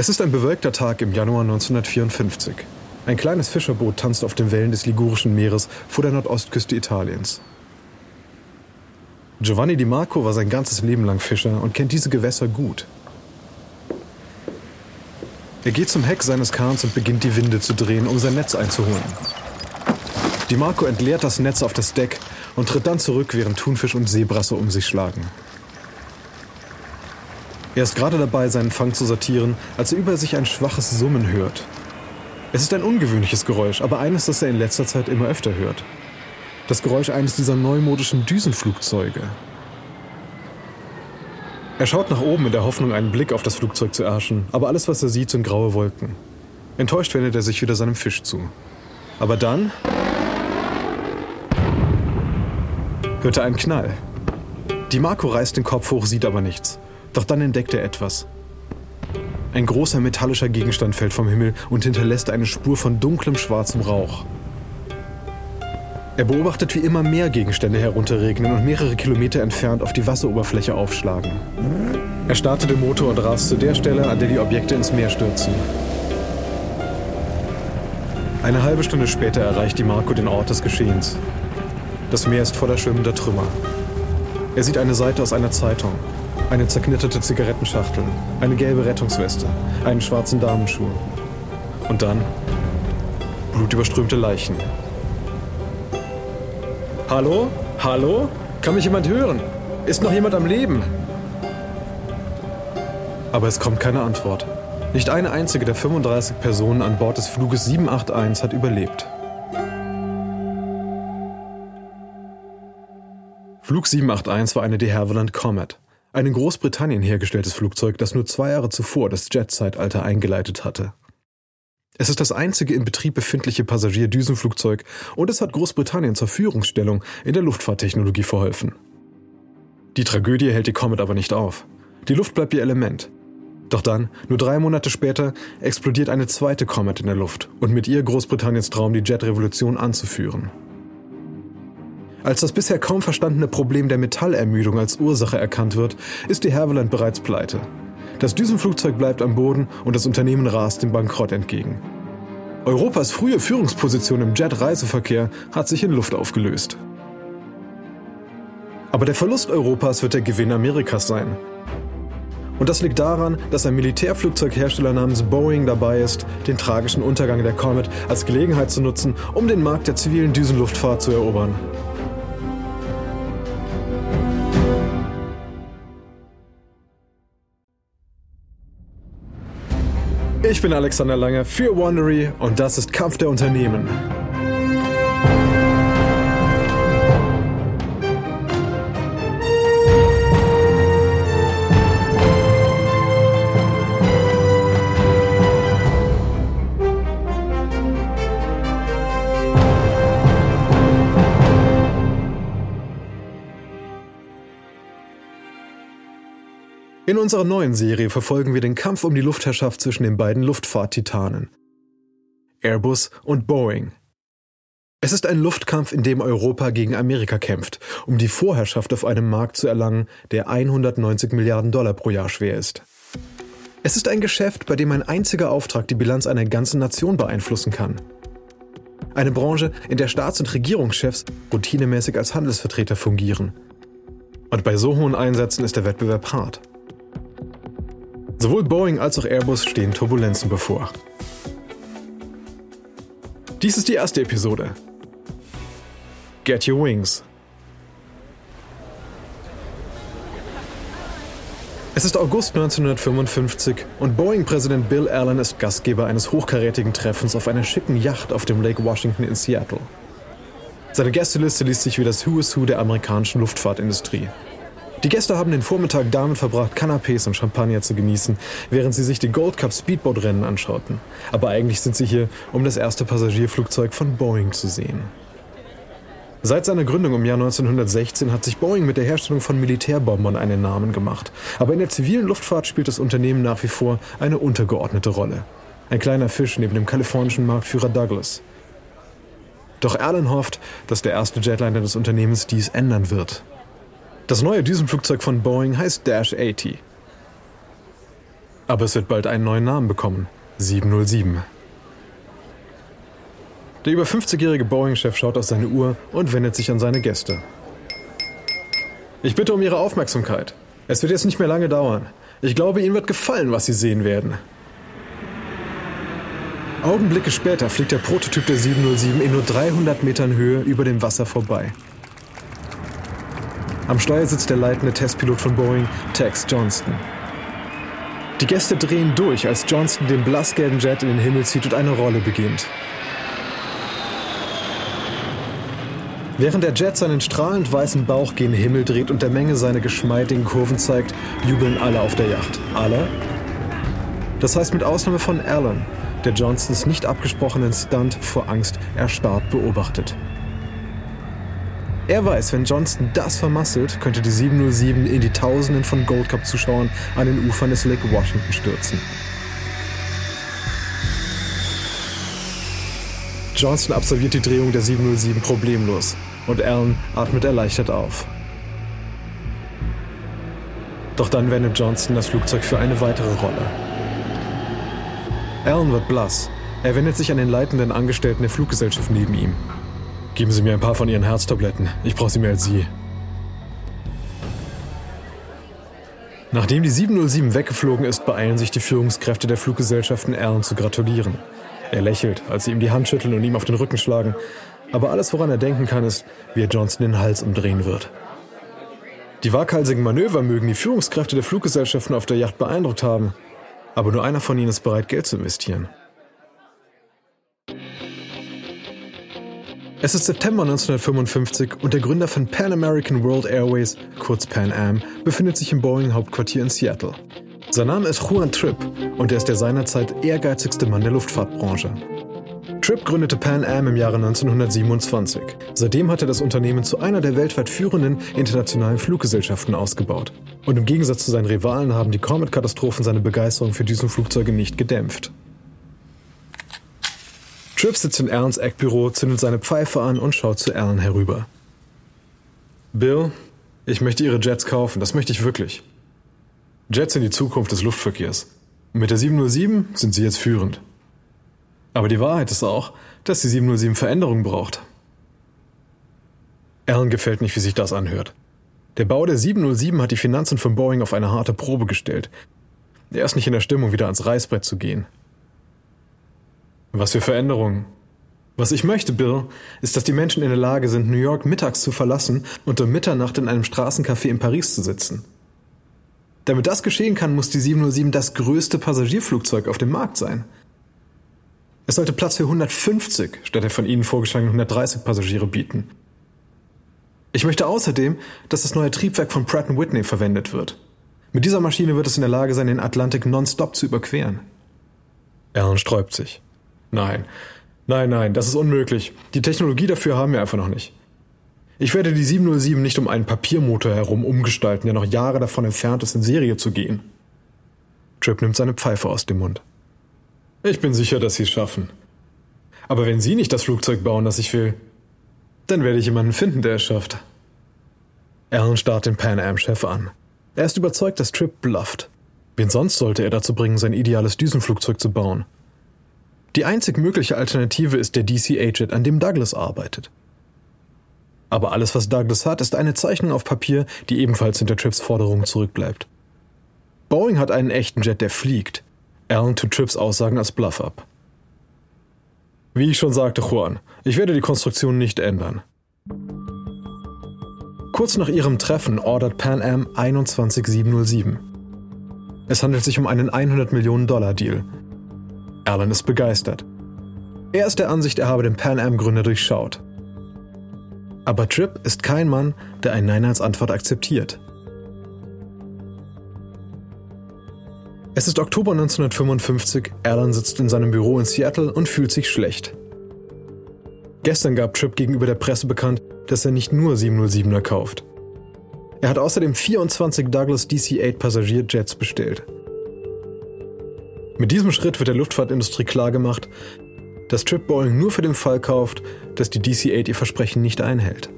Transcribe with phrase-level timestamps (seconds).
[0.00, 2.54] Es ist ein bewölkter Tag im Januar 1954.
[3.06, 7.40] Ein kleines Fischerboot tanzt auf den Wellen des Ligurischen Meeres vor der Nordostküste Italiens.
[9.40, 12.86] Giovanni Di Marco war sein ganzes Leben lang Fischer und kennt diese Gewässer gut.
[15.64, 18.54] Er geht zum Heck seines Kahns und beginnt die Winde zu drehen, um sein Netz
[18.54, 19.02] einzuholen.
[20.48, 22.20] Di Marco entleert das Netz auf das Deck
[22.54, 25.22] und tritt dann zurück, während Thunfisch und Seebrasse um sich schlagen.
[27.78, 31.30] Er ist gerade dabei, seinen Fang zu sortieren, als er über sich ein schwaches Summen
[31.30, 31.62] hört.
[32.52, 35.84] Es ist ein ungewöhnliches Geräusch, aber eines, das er in letzter Zeit immer öfter hört.
[36.66, 39.20] Das Geräusch eines dieser neumodischen Düsenflugzeuge.
[41.78, 44.66] Er schaut nach oben in der Hoffnung, einen Blick auf das Flugzeug zu erhaschen, aber
[44.66, 46.16] alles, was er sieht, sind graue Wolken.
[46.78, 48.40] Enttäuscht wendet er sich wieder seinem Fisch zu.
[49.20, 49.70] Aber dann
[53.22, 53.94] hört er einen Knall.
[54.90, 56.80] Die Marco reißt den Kopf hoch, sieht aber nichts.
[57.12, 58.26] Doch dann entdeckt er etwas.
[59.54, 64.24] Ein großer metallischer Gegenstand fällt vom Himmel und hinterlässt eine Spur von dunklem schwarzem Rauch.
[66.18, 71.30] Er beobachtet, wie immer mehr Gegenstände herunterregnen und mehrere Kilometer entfernt auf die Wasseroberfläche aufschlagen.
[72.26, 75.10] Er startet den Motor und rast zu der Stelle, an der die Objekte ins Meer
[75.10, 75.54] stürzen.
[78.42, 81.16] Eine halbe Stunde später erreicht die Marco den Ort des Geschehens.
[82.10, 83.46] Das Meer ist voller schwimmender Trümmer.
[84.56, 85.92] Er sieht eine Seite aus einer Zeitung,
[86.50, 88.04] eine zerknitterte Zigarettenschachtel,
[88.40, 89.46] eine gelbe Rettungsweste,
[89.84, 90.90] einen schwarzen Damenschuh.
[91.88, 92.20] Und dann
[93.52, 94.56] blutüberströmte Leichen.
[97.08, 97.48] Hallo?
[97.78, 98.28] Hallo?
[98.62, 99.40] Kann mich jemand hören?
[99.86, 100.82] Ist noch jemand am Leben?
[103.32, 104.46] Aber es kommt keine Antwort.
[104.94, 109.06] Nicht eine einzige der 35 Personen an Bord des Fluges 781 hat überlebt.
[113.60, 115.78] Flug 781 war eine de Havilland Comet,
[116.12, 120.94] ein in Großbritannien hergestelltes Flugzeug, das nur zwei Jahre zuvor das Jet-Zeitalter eingeleitet hatte.
[121.98, 124.84] Es ist das einzige in Betrieb befindliche Passagierdüsenflugzeug
[125.16, 128.74] und es hat Großbritannien zur Führungsstellung in der Luftfahrttechnologie verholfen.
[129.96, 131.66] Die Tragödie hält die Comet aber nicht auf.
[132.06, 133.10] Die Luft bleibt ihr Element.
[133.68, 137.88] Doch dann, nur drei Monate später, explodiert eine zweite Comet in der Luft und mit
[137.88, 140.50] ihr Großbritanniens Traum, die Jetrevolution anzuführen.
[142.28, 145.96] Als das bisher kaum verstandene Problem der Metallermüdung als Ursache erkannt wird,
[146.28, 147.58] ist die Havilland bereits pleite.
[148.18, 151.80] Das Düsenflugzeug bleibt am Boden und das Unternehmen rast dem Bankrott entgegen.
[152.66, 156.76] Europas frühe Führungsposition im Jet-Reiseverkehr hat sich in Luft aufgelöst.
[158.92, 161.34] Aber der Verlust Europas wird der Gewinn Amerikas sein.
[162.58, 167.54] Und das liegt daran, dass ein Militärflugzeughersteller namens Boeing dabei ist, den tragischen Untergang der
[167.54, 171.54] Comet als Gelegenheit zu nutzen, um den Markt der zivilen Düsenluftfahrt zu erobern.
[180.50, 183.86] Ich bin Alexander Lange für Wandery und das ist Kampf der Unternehmen.
[207.18, 211.50] In unserer neuen Serie verfolgen wir den Kampf um die Luftherrschaft zwischen den beiden Luftfahrttitanen.
[212.60, 213.90] Airbus und Boeing.
[215.00, 219.28] Es ist ein Luftkampf, in dem Europa gegen Amerika kämpft, um die Vorherrschaft auf einem
[219.28, 222.84] Markt zu erlangen, der 190 Milliarden Dollar pro Jahr schwer ist.
[223.82, 227.72] Es ist ein Geschäft, bei dem ein einziger Auftrag die Bilanz einer ganzen Nation beeinflussen
[227.72, 227.96] kann.
[229.16, 233.54] Eine Branche, in der Staats- und Regierungschefs routinemäßig als Handelsvertreter fungieren.
[234.50, 236.60] Und bei so hohen Einsätzen ist der Wettbewerb hart.
[238.40, 240.90] Sowohl Boeing als auch Airbus stehen Turbulenzen bevor.
[243.60, 244.74] Dies ist die erste Episode.
[246.44, 247.24] Get Your Wings.
[251.96, 257.64] Es ist August 1955 und Boeing-Präsident Bill Allen ist Gastgeber eines hochkarätigen Treffens auf einer
[257.64, 259.80] schicken Yacht auf dem Lake Washington in Seattle.
[260.92, 264.28] Seine Gästeliste liest sich wie das Who is Who der amerikanischen Luftfahrtindustrie.
[265.04, 268.36] Die Gäste haben den Vormittag damit verbracht, Canapés und Champagner zu genießen,
[268.70, 271.00] während sie sich die Gold Cup Speedboat-Rennen anschauten.
[271.30, 275.02] Aber eigentlich sind sie hier, um das erste Passagierflugzeug von Boeing zu sehen.
[276.42, 280.62] Seit seiner Gründung im Jahr 1916 hat sich Boeing mit der Herstellung von Militärbombern einen
[280.62, 281.30] Namen gemacht.
[281.60, 285.44] Aber in der zivilen Luftfahrt spielt das Unternehmen nach wie vor eine untergeordnete Rolle.
[285.90, 288.42] Ein kleiner Fisch neben dem kalifornischen Marktführer Douglas.
[289.78, 290.58] Doch Allen hofft,
[290.88, 293.44] dass der erste Jetliner des Unternehmens dies ändern wird.
[294.28, 296.78] Das neue Düsenflugzeug von Boeing heißt Dash 80.
[298.66, 300.26] Aber es wird bald einen neuen Namen bekommen.
[300.58, 301.42] 707.
[303.86, 307.38] Der über 50-jährige Boeing-Chef schaut auf seine Uhr und wendet sich an seine Gäste.
[309.22, 310.52] Ich bitte um Ihre Aufmerksamkeit.
[310.88, 312.04] Es wird jetzt nicht mehr lange dauern.
[312.42, 314.34] Ich glaube, Ihnen wird gefallen, was Sie sehen werden.
[316.82, 321.24] Augenblicke später fliegt der Prototyp der 707 in nur 300 Metern Höhe über dem Wasser
[321.24, 321.72] vorbei.
[323.88, 326.92] Am Steuer sitzt der leitende Testpilot von Boeing, Tex Johnston.
[328.38, 331.92] Die Gäste drehen durch, als Johnston den blassgelben Jet in den Himmel zieht und eine
[331.92, 332.66] Rolle beginnt.
[336.36, 340.44] Während der Jet seinen strahlend weißen Bauch gen Himmel dreht und der Menge seine geschmeidigen
[340.44, 341.14] Kurven zeigt,
[341.46, 342.60] jubeln alle auf der Yacht.
[342.74, 343.08] Alle?
[344.38, 345.84] Das heißt mit Ausnahme von Alan,
[346.26, 350.14] der Johnstons nicht abgesprochenen Stunt vor Angst erstarrt beobachtet.
[352.08, 356.88] Er weiß, wenn Johnston das vermasselt, könnte die 707 in die Tausenden von Gold Cup-Zuschauern
[357.16, 358.98] an den Ufern des Lake Washington stürzen.
[363.54, 366.16] Johnston absolviert die Drehung der 707 problemlos
[366.46, 368.24] und Alan atmet erleichtert auf.
[371.16, 373.66] Doch dann wendet Johnston das Flugzeug für eine weitere Rolle.
[375.66, 376.48] Alan wird blass.
[376.84, 379.52] Er wendet sich an den leitenden Angestellten der Fluggesellschaft neben ihm.
[380.38, 381.88] Geben Sie mir ein paar von Ihren Herztabletten.
[382.04, 382.86] Ich brauche sie mehr als Sie.
[386.52, 391.38] Nachdem die 707 weggeflogen ist, beeilen sich die Führungskräfte der Fluggesellschaften, Alan zu gratulieren.
[391.90, 394.36] Er lächelt, als sie ihm die Hand schütteln und ihm auf den Rücken schlagen.
[394.92, 396.24] Aber alles, woran er denken kann, ist,
[396.54, 398.08] wie er Johnson den Hals umdrehen wird.
[399.42, 403.34] Die waghalsigen Manöver mögen die Führungskräfte der Fluggesellschaften auf der Yacht beeindruckt haben.
[403.96, 405.88] Aber nur einer von ihnen ist bereit, Geld zu investieren.
[410.00, 415.02] Es ist September 1955 und der Gründer von Pan American World Airways, kurz Pan Am,
[415.24, 417.14] befindet sich im Boeing-Hauptquartier in Seattle.
[417.72, 418.76] Sein Name ist Juan Tripp
[419.18, 421.92] und er ist der seinerzeit ehrgeizigste Mann der Luftfahrtbranche.
[422.80, 425.42] Tripp gründete Pan Am im Jahre 1927.
[425.74, 430.32] Seitdem hat er das Unternehmen zu einer der weltweit führenden internationalen Fluggesellschaften ausgebaut.
[430.64, 435.32] Und im Gegensatz zu seinen Rivalen haben die Comet-Katastrophen seine Begeisterung für Düsenflugzeuge nicht gedämpft.
[437.78, 441.46] Tripp sitzt in Alans Eckbüro, zündet seine Pfeife an und schaut zu Alan herüber.
[442.92, 443.30] Bill,
[443.86, 445.84] ich möchte Ihre Jets kaufen, das möchte ich wirklich.
[446.90, 448.48] Jets sind die Zukunft des Luftverkehrs.
[448.92, 450.80] Mit der 707 sind sie jetzt führend.
[451.94, 454.82] Aber die Wahrheit ist auch, dass die 707 Veränderungen braucht.
[456.86, 458.34] Alan gefällt nicht, wie sich das anhört.
[458.96, 462.28] Der Bau der 707 hat die Finanzen von Boeing auf eine harte Probe gestellt.
[463.12, 465.06] Er ist nicht in der Stimmung, wieder ans Reißbrett zu gehen.
[466.92, 467.86] Was für Veränderungen?
[468.56, 469.44] Was ich möchte, Bill,
[469.82, 472.90] ist, dass die Menschen in der Lage sind, New York mittags zu verlassen und um
[472.90, 475.24] Mitternacht in einem Straßencafé in Paris zu sitzen.
[476.44, 480.44] Damit das geschehen kann, muss die 707 das größte Passagierflugzeug auf dem Markt sein.
[481.86, 485.90] Es sollte Platz für 150 statt der von Ihnen vorgeschlagenen 130 Passagiere bieten.
[487.32, 488.16] Ich möchte außerdem,
[488.48, 490.78] dass das neue Triebwerk von Pratt Whitney verwendet wird.
[491.32, 494.40] Mit dieser Maschine wird es in der Lage sein, den Atlantik nonstop zu überqueren.
[495.52, 496.40] Alan sträubt sich.
[496.90, 497.24] Nein,
[497.86, 499.12] nein, nein, das ist unmöglich.
[499.34, 500.92] Die Technologie dafür haben wir einfach noch nicht.
[501.78, 506.02] Ich werde die 707 nicht um einen Papiermotor herum umgestalten, der noch Jahre davon entfernt
[506.02, 507.00] ist, in Serie zu gehen.
[508.20, 509.62] Trip nimmt seine Pfeife aus dem Mund.
[510.64, 511.90] Ich bin sicher, dass Sie es schaffen.
[512.88, 514.74] Aber wenn Sie nicht das Flugzeug bauen, das ich will,
[515.68, 517.18] dann werde ich jemanden finden, der es schafft.
[518.50, 520.10] Alan starrt den Pan Am-Chef an.
[520.56, 522.08] Er ist überzeugt, dass Trip blufft.
[522.56, 525.44] Wen sonst sollte er dazu bringen, sein ideales Düsenflugzeug zu bauen?
[526.56, 530.10] Die einzig mögliche Alternative ist der DC-8-Jet, an dem Douglas arbeitet.
[531.50, 535.44] Aber alles, was Douglas hat, ist eine Zeichnung auf Papier, die ebenfalls hinter Trips Forderungen
[535.44, 536.06] zurückbleibt.
[537.08, 538.82] Boeing hat einen echten Jet, der fliegt.
[539.28, 541.06] Alan tut Trips Aussagen als Bluff ab.
[542.74, 545.62] Wie ich schon sagte, Juan, ich werde die Konstruktion nicht ändern.
[547.92, 551.38] Kurz nach ihrem Treffen ordert Pan Am 21707.
[552.46, 554.64] Es handelt sich um einen 100 Millionen Dollar Deal,
[555.68, 556.64] Alan ist begeistert.
[557.52, 559.82] Er ist der Ansicht, er habe den Pan Am-Gründer durchschaut.
[561.24, 564.40] Aber Tripp ist kein Mann, der ein Nein als Antwort akzeptiert.
[568.14, 572.74] Es ist Oktober 1955, Alan sitzt in seinem Büro in Seattle und fühlt sich schlecht.
[574.22, 578.04] Gestern gab Tripp gegenüber der Presse bekannt, dass er nicht nur 707er kauft.
[579.00, 582.42] Er hat außerdem 24 Douglas DC-8 Passagierjets bestellt.
[584.38, 586.48] Mit diesem Schritt wird der Luftfahrtindustrie klargemacht,
[587.28, 589.02] dass Trip Boeing nur für den Fall kauft,
[589.34, 591.28] dass die DC-8 ihr Versprechen nicht einhält.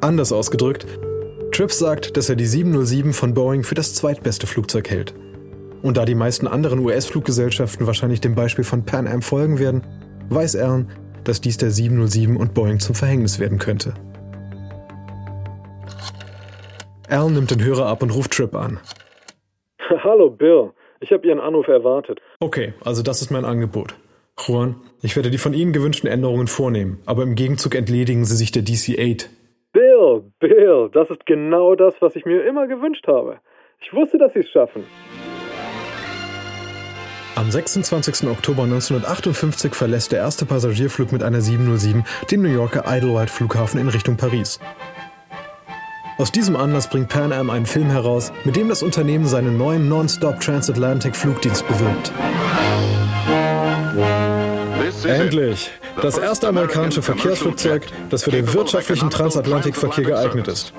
[0.00, 0.86] Anders ausgedrückt,
[1.52, 5.14] Tripp sagt, dass er die 707 von Boeing für das zweitbeste Flugzeug hält.
[5.82, 9.82] Und da die meisten anderen US-Fluggesellschaften wahrscheinlich dem Beispiel von Pan Am folgen werden,
[10.30, 10.90] weiß Alan,
[11.22, 13.94] dass dies der 707 und Boeing zum Verhängnis werden könnte.
[17.08, 18.80] Alan nimmt den Hörer ab und ruft Tripp an.
[20.04, 22.20] Hallo Bill, ich habe Ihren Anruf erwartet.
[22.40, 23.94] Okay, also das ist mein Angebot.
[24.38, 28.50] Juan, ich werde die von Ihnen gewünschten Änderungen vornehmen, aber im Gegenzug entledigen Sie sich
[28.50, 29.28] der DC-8.
[29.72, 33.38] Bill, Bill, das ist genau das, was ich mir immer gewünscht habe.
[33.80, 34.84] Ich wusste, dass Sie es schaffen.
[37.36, 38.28] Am 26.
[38.28, 43.88] Oktober 1958 verlässt der erste Passagierflug mit einer 707 den New Yorker Idlewild Flughafen in
[43.88, 44.60] Richtung Paris.
[46.16, 49.88] Aus diesem Anlass bringt Pan Am einen Film heraus, mit dem das Unternehmen seinen neuen
[49.88, 52.12] Non-Stop Transatlantic Flugdienst bewirbt.
[55.04, 55.70] Endlich!
[56.00, 60.72] Das erste amerikanische Verkehrsflugzeug, das für den wirtschaftlichen Transatlantikverkehr geeignet ist.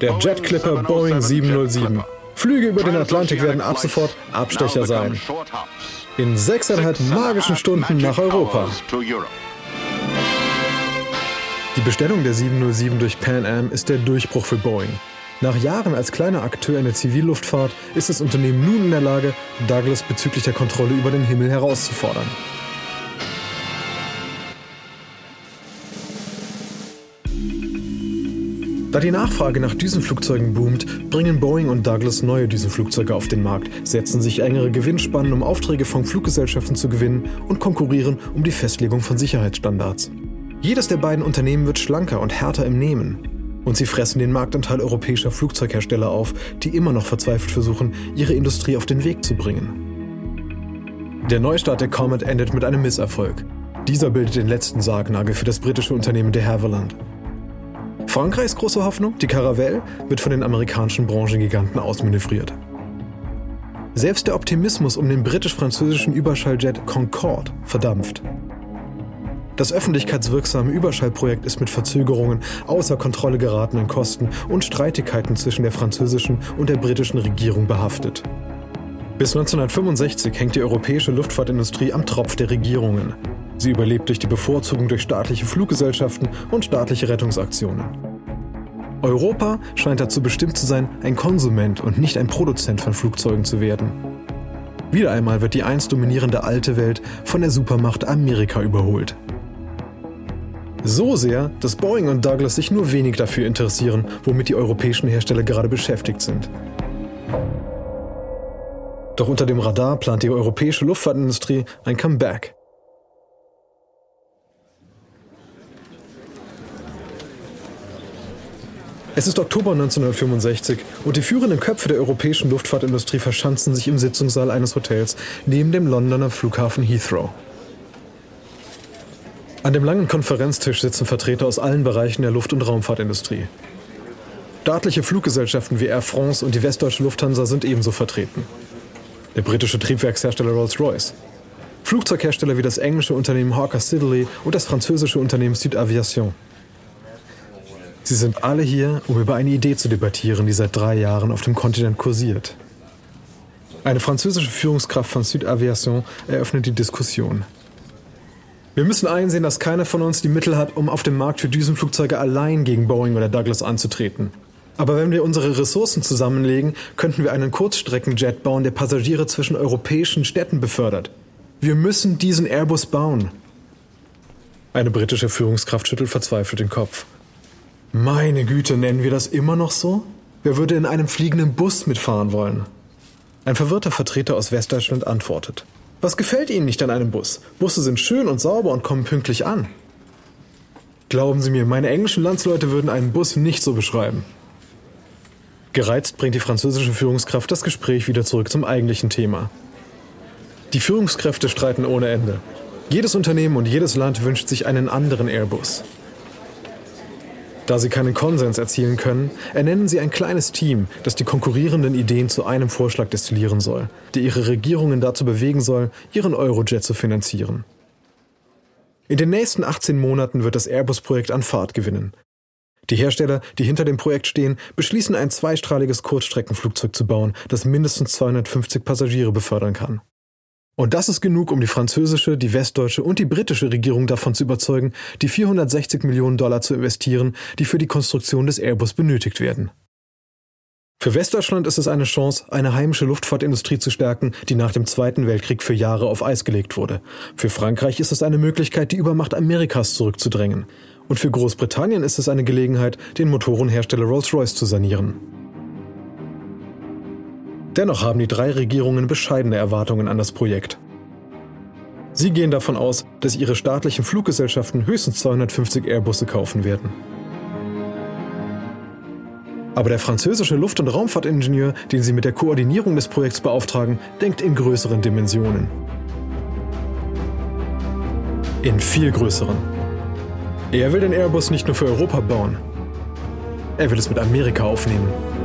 [0.00, 2.04] Der Jet Clipper Boeing 707.
[2.34, 5.18] Flüge über den Atlantik werden ab sofort Abstecher sein.
[6.18, 8.68] In sechseinhalb magischen Stunden nach Europa.
[11.86, 14.88] Bestellung der 707 durch Pan Am ist der Durchbruch für Boeing.
[15.40, 19.34] Nach Jahren als kleiner Akteur in der Zivilluftfahrt ist das Unternehmen nun in der Lage,
[19.68, 22.26] Douglas bezüglich der Kontrolle über den Himmel herauszufordern.
[28.90, 33.70] Da die Nachfrage nach Düsenflugzeugen boomt, bringen Boeing und Douglas neue Düsenflugzeuge auf den Markt,
[33.86, 39.02] setzen sich engere Gewinnspannen, um Aufträge von Fluggesellschaften zu gewinnen und konkurrieren um die Festlegung
[39.02, 40.10] von Sicherheitsstandards.
[40.66, 43.60] Jedes der beiden Unternehmen wird schlanker und härter im Nehmen.
[43.64, 48.76] Und sie fressen den Marktanteil europäischer Flugzeughersteller auf, die immer noch verzweifelt versuchen, ihre Industrie
[48.76, 51.22] auf den Weg zu bringen.
[51.30, 53.44] Der Neustart der Comet endet mit einem Misserfolg.
[53.86, 56.96] Dieser bildet den letzten Sargnagel für das britische Unternehmen de Havilland.
[58.08, 62.52] Frankreichs große Hoffnung, die Caravelle, wird von den amerikanischen Branchengiganten ausmanövriert.
[63.94, 68.20] Selbst der Optimismus um den britisch-französischen Überschalljet Concorde verdampft.
[69.56, 76.38] Das öffentlichkeitswirksame Überschallprojekt ist mit Verzögerungen, außer Kontrolle geratenen Kosten und Streitigkeiten zwischen der französischen
[76.58, 78.22] und der britischen Regierung behaftet.
[79.18, 83.14] Bis 1965 hängt die europäische Luftfahrtindustrie am Tropf der Regierungen.
[83.56, 87.82] Sie überlebt durch die Bevorzugung durch staatliche Fluggesellschaften und staatliche Rettungsaktionen.
[89.00, 93.60] Europa scheint dazu bestimmt zu sein, ein Konsument und nicht ein Produzent von Flugzeugen zu
[93.62, 93.90] werden.
[94.92, 99.16] Wieder einmal wird die einst dominierende alte Welt von der Supermacht Amerika überholt.
[100.88, 105.42] So sehr, dass Boeing und Douglas sich nur wenig dafür interessieren, womit die europäischen Hersteller
[105.42, 106.48] gerade beschäftigt sind.
[109.16, 112.54] Doch unter dem Radar plant die europäische Luftfahrtindustrie ein Comeback.
[119.16, 124.52] Es ist Oktober 1965 und die führenden Köpfe der europäischen Luftfahrtindustrie verschanzen sich im Sitzungssaal
[124.52, 125.16] eines Hotels
[125.46, 127.30] neben dem Londoner Flughafen Heathrow.
[129.66, 133.48] An dem langen Konferenztisch sitzen Vertreter aus allen Bereichen der Luft- und Raumfahrtindustrie.
[134.62, 138.44] Staatliche Fluggesellschaften wie Air France und die Westdeutsche Lufthansa sind ebenso vertreten.
[139.34, 141.14] Der britische Triebwerkshersteller Rolls-Royce.
[141.82, 146.32] Flugzeughersteller wie das englische Unternehmen Hawker Siddeley und das französische Unternehmen Sud Aviation.
[148.04, 151.40] Sie sind alle hier, um über eine Idee zu debattieren, die seit drei Jahren auf
[151.40, 152.54] dem Kontinent kursiert.
[153.82, 157.44] Eine französische Führungskraft von Sud Aviation eröffnet die Diskussion.
[158.76, 161.48] Wir müssen einsehen, dass keiner von uns die Mittel hat, um auf dem Markt für
[161.48, 164.30] Düsenflugzeuge allein gegen Boeing oder Douglas anzutreten.
[164.76, 170.26] Aber wenn wir unsere Ressourcen zusammenlegen, könnten wir einen Kurzstreckenjet bauen, der Passagiere zwischen europäischen
[170.26, 171.10] Städten befördert.
[171.58, 173.30] Wir müssen diesen Airbus bauen.
[174.74, 177.06] Eine britische Führungskraft schüttelt verzweifelt den Kopf.
[177.94, 180.04] Meine Güte, nennen wir das immer noch so?
[180.42, 182.66] Wer würde in einem fliegenden Bus mitfahren wollen?
[183.46, 185.64] Ein verwirrter Vertreter aus Westdeutschland antwortet.
[186.00, 187.40] Was gefällt Ihnen nicht an einem Bus?
[187.58, 189.68] Busse sind schön und sauber und kommen pünktlich an.
[191.08, 194.24] Glauben Sie mir, meine englischen Landsleute würden einen Bus nicht so beschreiben.
[195.72, 199.50] Gereizt bringt die französische Führungskraft das Gespräch wieder zurück zum eigentlichen Thema.
[200.72, 202.40] Die Führungskräfte streiten ohne Ende.
[202.90, 205.84] Jedes Unternehmen und jedes Land wünscht sich einen anderen Airbus.
[207.66, 212.28] Da sie keinen Konsens erzielen können, ernennen sie ein kleines Team, das die konkurrierenden Ideen
[212.28, 217.64] zu einem Vorschlag destillieren soll, der ihre Regierungen dazu bewegen soll, ihren Eurojet zu finanzieren.
[219.08, 222.12] In den nächsten 18 Monaten wird das Airbus-Projekt an Fahrt gewinnen.
[222.90, 228.12] Die Hersteller, die hinter dem Projekt stehen, beschließen ein zweistrahliges Kurzstreckenflugzeug zu bauen, das mindestens
[228.12, 230.00] 250 Passagiere befördern kann.
[230.76, 234.44] Und das ist genug, um die französische, die westdeutsche und die britische Regierung davon zu
[234.44, 234.92] überzeugen,
[235.22, 239.70] die 460 Millionen Dollar zu investieren, die für die Konstruktion des Airbus benötigt werden.
[240.98, 245.26] Für Westdeutschland ist es eine Chance, eine heimische Luftfahrtindustrie zu stärken, die nach dem Zweiten
[245.26, 247.00] Weltkrieg für Jahre auf Eis gelegt wurde.
[247.36, 250.66] Für Frankreich ist es eine Möglichkeit, die Übermacht Amerikas zurückzudrängen.
[251.08, 255.45] Und für Großbritannien ist es eine Gelegenheit, den Motorenhersteller Rolls-Royce zu sanieren.
[257.76, 260.78] Dennoch haben die drei Regierungen bescheidene Erwartungen an das Projekt.
[262.12, 266.88] Sie gehen davon aus, dass ihre staatlichen Fluggesellschaften höchstens 250 Airbusse kaufen werden.
[269.74, 274.40] Aber der französische Luft- und Raumfahrtingenieur, den sie mit der Koordinierung des Projekts beauftragen, denkt
[274.40, 275.68] in größeren Dimensionen.
[278.62, 279.56] In viel größeren.
[280.72, 282.56] Er will den Airbus nicht nur für Europa bauen,
[283.76, 285.35] er will es mit Amerika aufnehmen.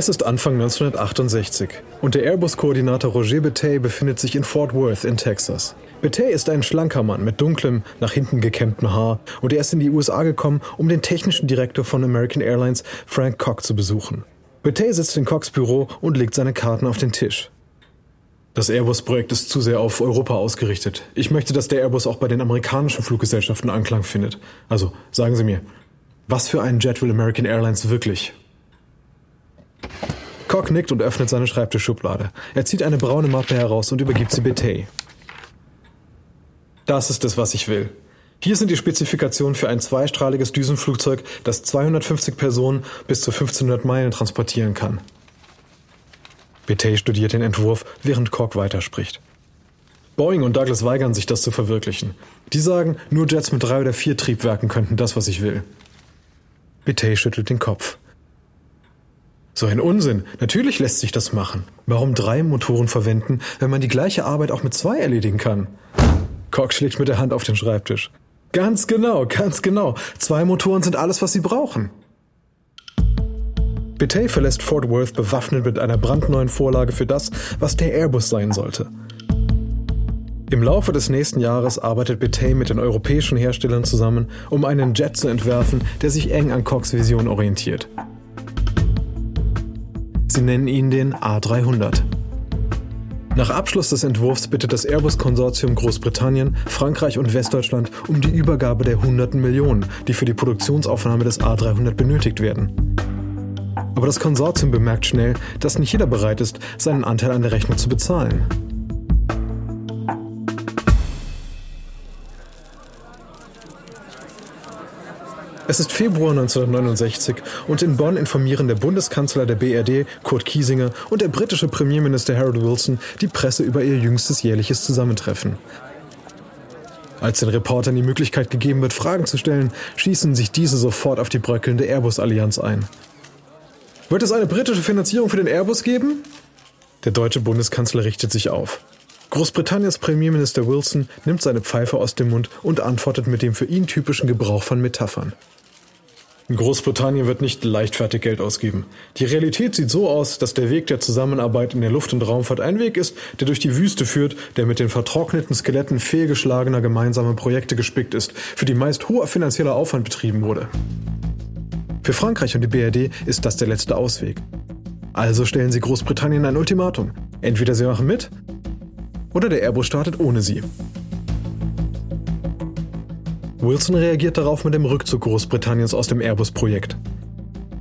[0.00, 1.68] Es ist Anfang 1968
[2.00, 5.74] und der Airbus-Koordinator Roger Betey befindet sich in Fort Worth in Texas.
[6.00, 9.80] Betey ist ein schlanker Mann mit dunklem, nach hinten gekämmtem Haar und er ist in
[9.80, 14.24] die USA gekommen, um den technischen Direktor von American Airlines, Frank Koch, zu besuchen.
[14.62, 17.50] Betey sitzt in Kochs Büro und legt seine Karten auf den Tisch.
[18.54, 21.02] Das Airbus-Projekt ist zu sehr auf Europa ausgerichtet.
[21.14, 24.38] Ich möchte, dass der Airbus auch bei den amerikanischen Fluggesellschaften Anklang findet.
[24.70, 25.60] Also, sagen Sie mir,
[26.26, 28.32] was für einen Jet will American Airlines wirklich?
[30.50, 32.32] Cock nickt und öffnet seine Schreibtischschublade.
[32.56, 34.88] Er zieht eine braune Mappe heraus und übergibt sie Betey.
[36.86, 37.90] Das ist es, was ich will.
[38.42, 44.10] Hier sind die Spezifikationen für ein zweistrahliges Düsenflugzeug, das 250 Personen bis zu 1500 Meilen
[44.10, 45.00] transportieren kann.
[46.66, 49.20] Betey studiert den Entwurf, während Cock weiterspricht.
[50.16, 52.16] Boeing und Douglas weigern sich, das zu verwirklichen.
[52.52, 55.62] Die sagen, nur Jets mit drei oder vier Triebwerken könnten das, was ich will.
[56.84, 57.98] Betey schüttelt den Kopf.
[59.60, 60.24] So ein Unsinn.
[60.40, 61.64] Natürlich lässt sich das machen.
[61.84, 65.66] Warum drei Motoren verwenden, wenn man die gleiche Arbeit auch mit zwei erledigen kann?
[66.50, 68.10] Cox schlägt mit der Hand auf den Schreibtisch.
[68.52, 69.96] Ganz genau, ganz genau.
[70.16, 71.90] Zwei Motoren sind alles, was sie brauchen.
[73.98, 78.52] Betey verlässt Fort Worth bewaffnet mit einer brandneuen Vorlage für das, was der Airbus sein
[78.52, 78.88] sollte.
[80.50, 85.18] Im Laufe des nächsten Jahres arbeitet Betey mit den europäischen Herstellern zusammen, um einen Jet
[85.18, 87.90] zu entwerfen, der sich eng an Cox Vision orientiert.
[90.30, 92.04] Sie nennen ihn den A300.
[93.34, 99.02] Nach Abschluss des Entwurfs bittet das Airbus-Konsortium Großbritannien, Frankreich und Westdeutschland um die Übergabe der
[99.02, 102.94] hunderten Millionen, die für die Produktionsaufnahme des A300 benötigt werden.
[103.96, 107.76] Aber das Konsortium bemerkt schnell, dass nicht jeder bereit ist, seinen Anteil an der Rechnung
[107.76, 108.69] zu bezahlen.
[115.70, 117.36] Es ist Februar 1969
[117.68, 122.60] und in Bonn informieren der Bundeskanzler der BRD, Kurt Kiesinger, und der britische Premierminister Harold
[122.60, 125.58] Wilson die Presse über ihr jüngstes jährliches Zusammentreffen.
[127.20, 131.28] Als den Reportern die Möglichkeit gegeben wird, Fragen zu stellen, schießen sich diese sofort auf
[131.28, 132.84] die bröckelnde Airbus-Allianz ein.
[134.08, 136.24] Wird es eine britische Finanzierung für den Airbus geben?
[137.04, 138.80] Der deutsche Bundeskanzler richtet sich auf.
[139.30, 143.86] Großbritanniens Premierminister Wilson nimmt seine Pfeife aus dem Mund und antwortet mit dem für ihn
[143.86, 145.32] typischen Gebrauch von Metaphern.
[146.56, 148.86] Großbritannien wird nicht leichtfertig Geld ausgeben.
[149.16, 152.60] Die Realität sieht so aus, dass der Weg der Zusammenarbeit in der Luft- und Raumfahrt
[152.60, 157.34] ein Weg ist, der durch die Wüste führt, der mit den vertrockneten Skeletten fehlgeschlagener gemeinsamer
[157.34, 160.68] Projekte gespickt ist, für die meist hoher finanzieller Aufwand betrieben wurde.
[162.02, 164.40] Für Frankreich und die BRD ist das der letzte Ausweg.
[165.12, 167.12] Also stellen sie Großbritannien ein Ultimatum.
[167.40, 168.30] Entweder sie machen mit,
[169.32, 170.62] oder der Airbus startet ohne sie.
[173.62, 176.96] Wilson reagiert darauf mit dem Rückzug Großbritanniens aus dem Airbus-Projekt.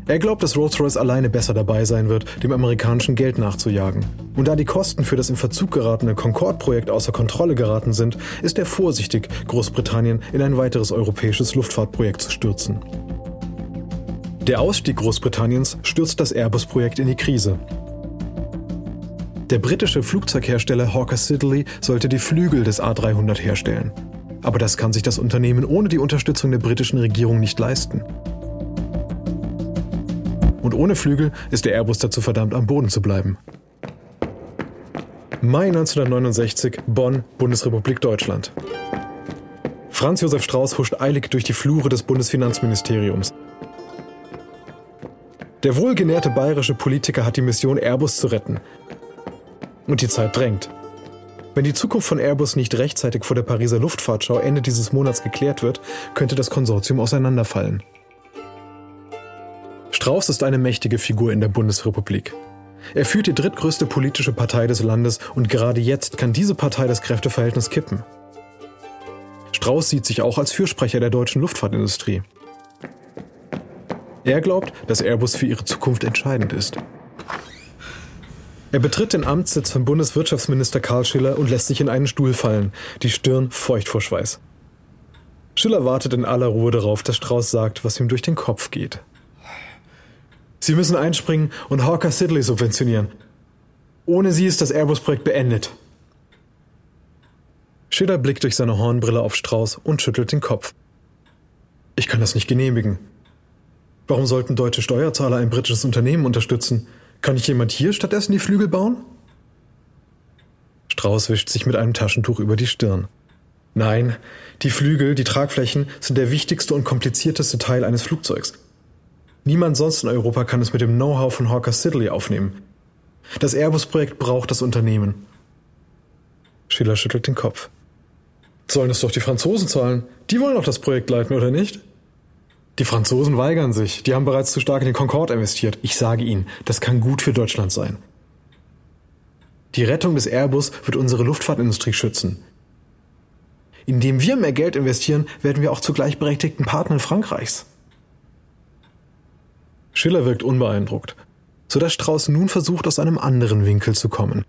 [0.07, 4.05] Er glaubt, dass Rolls-Royce alleine besser dabei sein wird, dem amerikanischen Geld nachzujagen.
[4.35, 8.57] Und da die Kosten für das im Verzug geratene Concorde-Projekt außer Kontrolle geraten sind, ist
[8.57, 12.79] er vorsichtig, Großbritannien in ein weiteres europäisches Luftfahrtprojekt zu stürzen.
[14.41, 17.57] Der Ausstieg Großbritanniens stürzt das Airbus-Projekt in die Krise.
[19.49, 23.91] Der britische Flugzeughersteller Hawker Siddeley sollte die Flügel des A300 herstellen.
[24.41, 28.03] Aber das kann sich das Unternehmen ohne die Unterstützung der britischen Regierung nicht leisten.
[30.61, 33.37] Und ohne Flügel ist der Airbus dazu verdammt, am Boden zu bleiben.
[35.41, 38.51] Mai 1969, Bonn, Bundesrepublik Deutschland.
[39.89, 43.33] Franz Josef Strauß huscht eilig durch die Flure des Bundesfinanzministeriums.
[45.63, 48.59] Der wohlgenährte bayerische Politiker hat die Mission, Airbus zu retten.
[49.87, 50.69] Und die Zeit drängt.
[51.59, 55.61] Wenn die Zukunft von Airbus nicht rechtzeitig vor der Pariser Luftfahrtschau Ende dieses Monats geklärt
[55.61, 55.81] wird,
[56.13, 57.83] könnte das Konsortium auseinanderfallen.
[59.91, 62.33] Strauß ist eine mächtige Figur in der Bundesrepublik.
[62.95, 67.01] Er führt die drittgrößte politische Partei des Landes und gerade jetzt kann diese Partei das
[67.01, 68.03] Kräfteverhältnis kippen.
[69.51, 72.21] Strauß sieht sich auch als Fürsprecher der deutschen Luftfahrtindustrie.
[74.23, 76.77] Er glaubt, dass Airbus für ihre Zukunft entscheidend ist.
[78.71, 82.71] Er betritt den Amtssitz von Bundeswirtschaftsminister Karl Schiller und lässt sich in einen Stuhl fallen,
[83.01, 84.39] die Stirn feucht vor Schweiß.
[85.55, 89.01] Schiller wartet in aller Ruhe darauf, dass Strauß sagt, was ihm durch den Kopf geht.
[90.59, 93.07] Sie müssen einspringen und Hawker Sidley subventionieren.
[94.05, 95.71] Ohne sie ist das Airbus-Projekt beendet.
[97.89, 100.73] Schiller blickt durch seine Hornbrille auf Strauß und schüttelt den Kopf.
[101.95, 102.99] Ich kann das nicht genehmigen.
[104.07, 106.87] Warum sollten deutsche Steuerzahler ein britisches Unternehmen unterstützen?
[107.21, 108.97] Kann nicht jemand hier stattdessen die Flügel bauen?
[110.89, 113.07] Strauß wischt sich mit einem Taschentuch über die Stirn.
[113.73, 114.15] Nein,
[114.61, 118.53] die Flügel, die Tragflächen sind der wichtigste und komplizierteste Teil eines Flugzeugs.
[119.45, 122.61] Niemand sonst in Europa kann es mit dem Know-how von Hawker Siddeley aufnehmen.
[123.39, 125.25] Das Airbus-Projekt braucht das Unternehmen.
[126.67, 127.69] Schiller schüttelt den Kopf.
[128.67, 130.03] Sollen es doch die Franzosen zahlen?
[130.29, 131.79] Die wollen doch das Projekt leiten, oder nicht?
[132.79, 134.03] Die Franzosen weigern sich.
[134.03, 135.77] Die haben bereits zu stark in den Concorde investiert.
[135.81, 137.97] Ich sage Ihnen, das kann gut für Deutschland sein.
[139.75, 142.41] Die Rettung des Airbus wird unsere Luftfahrtindustrie schützen.
[143.85, 147.65] Indem wir mehr Geld investieren, werden wir auch zu gleichberechtigten Partnern Frankreichs.
[149.91, 151.15] Schiller wirkt unbeeindruckt,
[151.67, 154.45] sodass Strauß nun versucht, aus einem anderen Winkel zu kommen.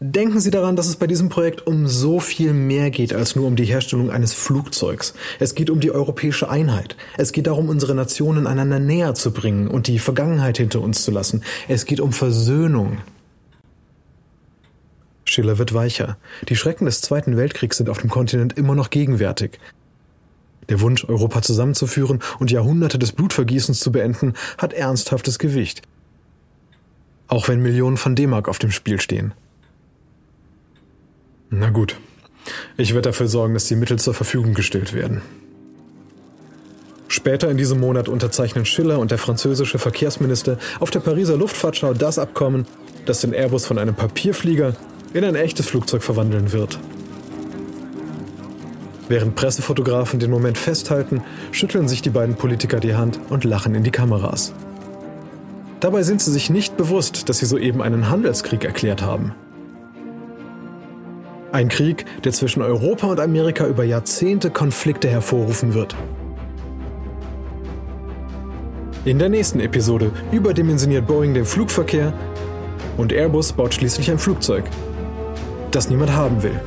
[0.00, 3.48] Denken Sie daran, dass es bei diesem Projekt um so viel mehr geht als nur
[3.48, 5.12] um die Herstellung eines Flugzeugs.
[5.40, 6.96] Es geht um die europäische Einheit.
[7.16, 11.10] Es geht darum, unsere Nationen einander näher zu bringen und die Vergangenheit hinter uns zu
[11.10, 11.42] lassen.
[11.66, 12.98] Es geht um Versöhnung.
[15.24, 16.16] Schiller wird weicher.
[16.48, 19.58] Die Schrecken des Zweiten Weltkriegs sind auf dem Kontinent immer noch gegenwärtig.
[20.68, 25.82] Der Wunsch, Europa zusammenzuführen und Jahrhunderte des Blutvergießens zu beenden, hat ernsthaftes Gewicht.
[27.26, 29.34] Auch wenn Millionen von D-Mark auf dem Spiel stehen.
[31.50, 31.96] Na gut.
[32.76, 35.22] Ich werde dafür sorgen, dass die Mittel zur Verfügung gestellt werden.
[37.08, 42.18] Später in diesem Monat unterzeichnen Schiller und der französische Verkehrsminister auf der Pariser Luftfahrtschau das
[42.18, 42.66] Abkommen,
[43.06, 44.76] das den Airbus von einem Papierflieger
[45.14, 46.78] in ein echtes Flugzeug verwandeln wird.
[49.08, 53.84] Während Pressefotografen den Moment festhalten, schütteln sich die beiden Politiker die Hand und lachen in
[53.84, 54.52] die Kameras.
[55.80, 59.34] Dabei sind sie sich nicht bewusst, dass sie soeben einen Handelskrieg erklärt haben.
[61.50, 65.96] Ein Krieg, der zwischen Europa und Amerika über Jahrzehnte Konflikte hervorrufen wird.
[69.06, 72.12] In der nächsten Episode überdimensioniert Boeing den Flugverkehr
[72.98, 74.64] und Airbus baut schließlich ein Flugzeug,
[75.70, 76.60] das niemand haben will.